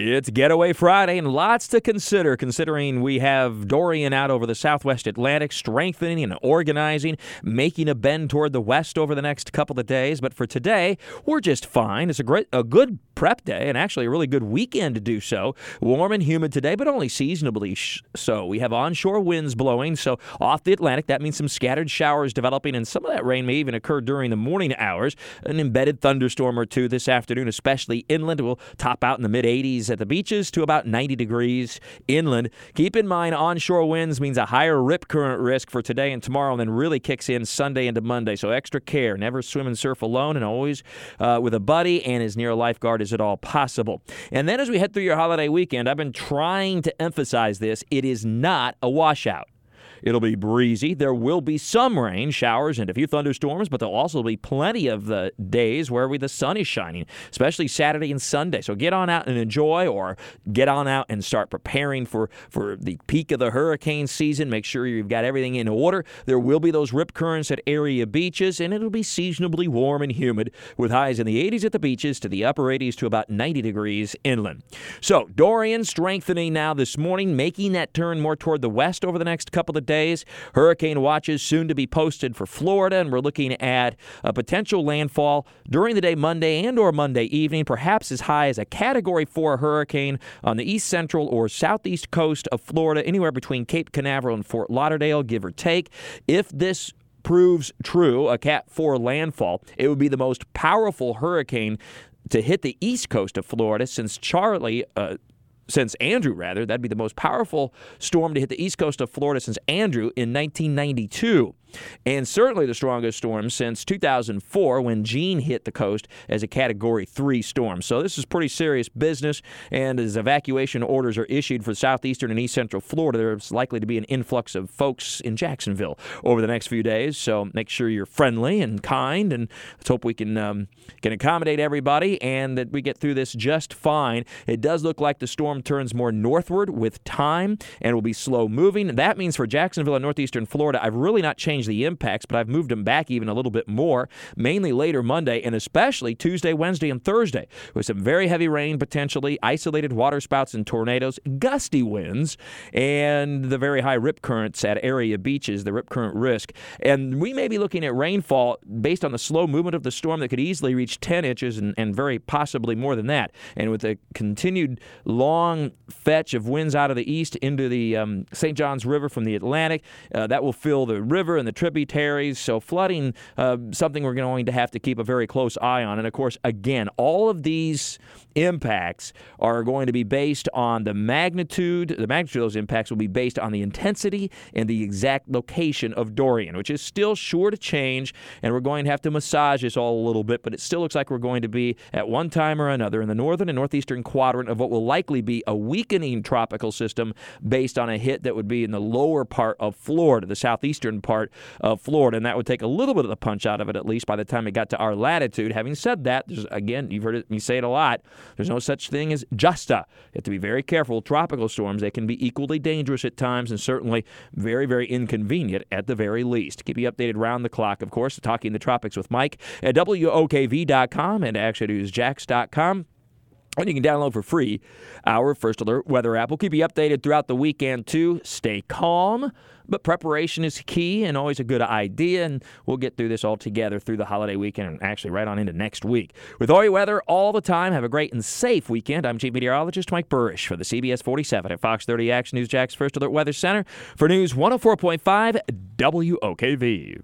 [0.00, 5.08] It's Getaway Friday and lots to consider considering we have Dorian out over the southwest
[5.08, 9.86] Atlantic, strengthening and organizing, making a bend toward the west over the next couple of
[9.86, 10.20] days.
[10.20, 12.10] But for today, we're just fine.
[12.10, 15.18] It's a great, a good prep day and actually a really good weekend to do
[15.18, 15.52] so.
[15.80, 18.46] Warm and humid today, but only seasonably sh- so.
[18.46, 22.76] We have onshore winds blowing, so off the Atlantic, that means some scattered showers developing,
[22.76, 25.16] and some of that rain may even occur during the morning hours.
[25.44, 29.44] An embedded thunderstorm or two this afternoon, especially inland, will top out in the mid
[29.44, 32.50] 80s at the beaches to about 90 degrees inland.
[32.76, 36.52] Keep in mind, onshore winds means a higher rip current risk for today and tomorrow,
[36.52, 38.36] and then really kicks in Sunday into Monday.
[38.36, 39.16] So extra care.
[39.16, 40.84] Never swim and surf alone, and always
[41.18, 44.02] uh, with a buddy and as near a lifeguard as at all possible.
[44.30, 47.84] And then as we head through your holiday weekend, I've been trying to emphasize this
[47.90, 49.48] it is not a washout.
[50.02, 50.94] It'll be breezy.
[50.94, 54.86] There will be some rain, showers, and a few thunderstorms, but there'll also be plenty
[54.86, 58.60] of the days where we, the sun is shining, especially Saturday and Sunday.
[58.60, 60.16] So get on out and enjoy, or
[60.52, 64.50] get on out and start preparing for, for the peak of the hurricane season.
[64.50, 66.04] Make sure you've got everything in order.
[66.26, 70.12] There will be those rip currents at area beaches, and it'll be seasonably warm and
[70.12, 73.30] humid with highs in the 80s at the beaches to the upper 80s to about
[73.30, 74.62] 90 degrees inland.
[75.00, 79.24] So Dorian strengthening now this morning, making that turn more toward the west over the
[79.24, 80.24] next couple of days.
[80.54, 85.48] Hurricane watches soon to be posted for Florida, and we're looking at a potential landfall
[85.68, 89.56] during the day Monday and or Monday evening, perhaps as high as a Category 4
[89.56, 94.46] hurricane on the east central or southeast coast of Florida, anywhere between Cape Canaveral and
[94.46, 95.90] Fort Lauderdale, give or take.
[96.28, 96.92] If this
[97.24, 101.78] proves true, a Cat 4 landfall, it would be the most powerful hurricane
[102.30, 105.16] to hit the east coast of Florida since Charley, Uh,
[105.68, 109.10] since Andrew, rather, that'd be the most powerful storm to hit the east coast of
[109.10, 111.54] Florida since Andrew in 1992
[112.06, 117.04] and certainly the strongest storm since 2004 when Jeanne hit the coast as a Category
[117.04, 117.82] 3 storm.
[117.82, 122.40] So this is pretty serious business, and as evacuation orders are issued for southeastern and
[122.40, 126.46] east central Florida, there's likely to be an influx of folks in Jacksonville over the
[126.46, 127.16] next few days.
[127.18, 129.48] So make sure you're friendly and kind, and
[129.78, 130.68] let's hope we can um,
[131.02, 134.24] can accommodate everybody and that we get through this just fine.
[134.46, 138.48] It does look like the storm turns more northward with time and will be slow
[138.48, 138.94] moving.
[138.96, 142.48] That means for Jacksonville and northeastern Florida, I've really not changed the impacts, but I've
[142.48, 146.90] moved them back even a little bit more, mainly later Monday and especially Tuesday, Wednesday,
[146.90, 152.36] and Thursday, with some very heavy rain potentially, isolated waterspouts and tornadoes, gusty winds,
[152.72, 156.52] and the very high rip currents at area beaches, the rip current risk.
[156.80, 160.20] And we may be looking at rainfall based on the slow movement of the storm
[160.20, 163.32] that could easily reach 10 inches and, and very possibly more than that.
[163.56, 168.26] And with the continued long fetch of winds out of the east into the um,
[168.32, 168.56] St.
[168.56, 169.82] Johns River from the Atlantic,
[170.14, 172.38] uh, that will fill the river and the tributaries.
[172.38, 175.98] So flooding, uh, something we're going to have to keep a very close eye on.
[175.98, 177.98] And of course, again, all of these
[178.34, 181.96] impacts are going to be based on the magnitude.
[181.98, 185.92] The magnitude of those impacts will be based on the intensity and the exact location
[185.94, 188.14] of Dorian, which is still sure to change.
[188.42, 190.80] And we're going to have to massage this all a little bit, but it still
[190.80, 193.56] looks like we're going to be at one time or another in the northern and
[193.56, 197.14] northeastern quadrant of what will likely be a weakening tropical system
[197.46, 201.00] based on a hit that would be in the lower part of Florida, the southeastern
[201.00, 202.16] part of Florida.
[202.16, 204.06] And that would take a little bit of the punch out of it, at least
[204.06, 205.52] by the time it got to our latitude.
[205.52, 208.00] Having said that, again, you've heard me say it a lot.
[208.36, 209.86] There's no such thing as justa.
[209.88, 211.02] You have to be very careful.
[211.02, 214.04] Tropical storms, they can be equally dangerous at times and certainly
[214.34, 216.64] very, very inconvenient at the very least.
[216.64, 218.18] Keep you updated round the clock, of course.
[218.20, 222.86] Talking the tropics with Mike at WOKV.com and ActionNewsJax.com.
[223.58, 224.60] And you can download for free
[225.04, 226.30] our First Alert Weather app.
[226.30, 228.20] We'll keep you updated throughout the weekend, too.
[228.22, 229.32] Stay calm,
[229.68, 232.24] but preparation is key and always a good idea.
[232.24, 235.40] And we'll get through this all together through the holiday weekend and actually right on
[235.40, 236.14] into next week.
[236.38, 239.04] With all your weather all the time, have a great and safe weekend.
[239.04, 242.74] I'm Chief Meteorologist Mike Buresh for the CBS 47 at Fox 30 Action News Jax
[242.74, 243.64] First Alert Weather Center
[243.96, 245.40] for News 104.5
[245.76, 247.02] WOKV.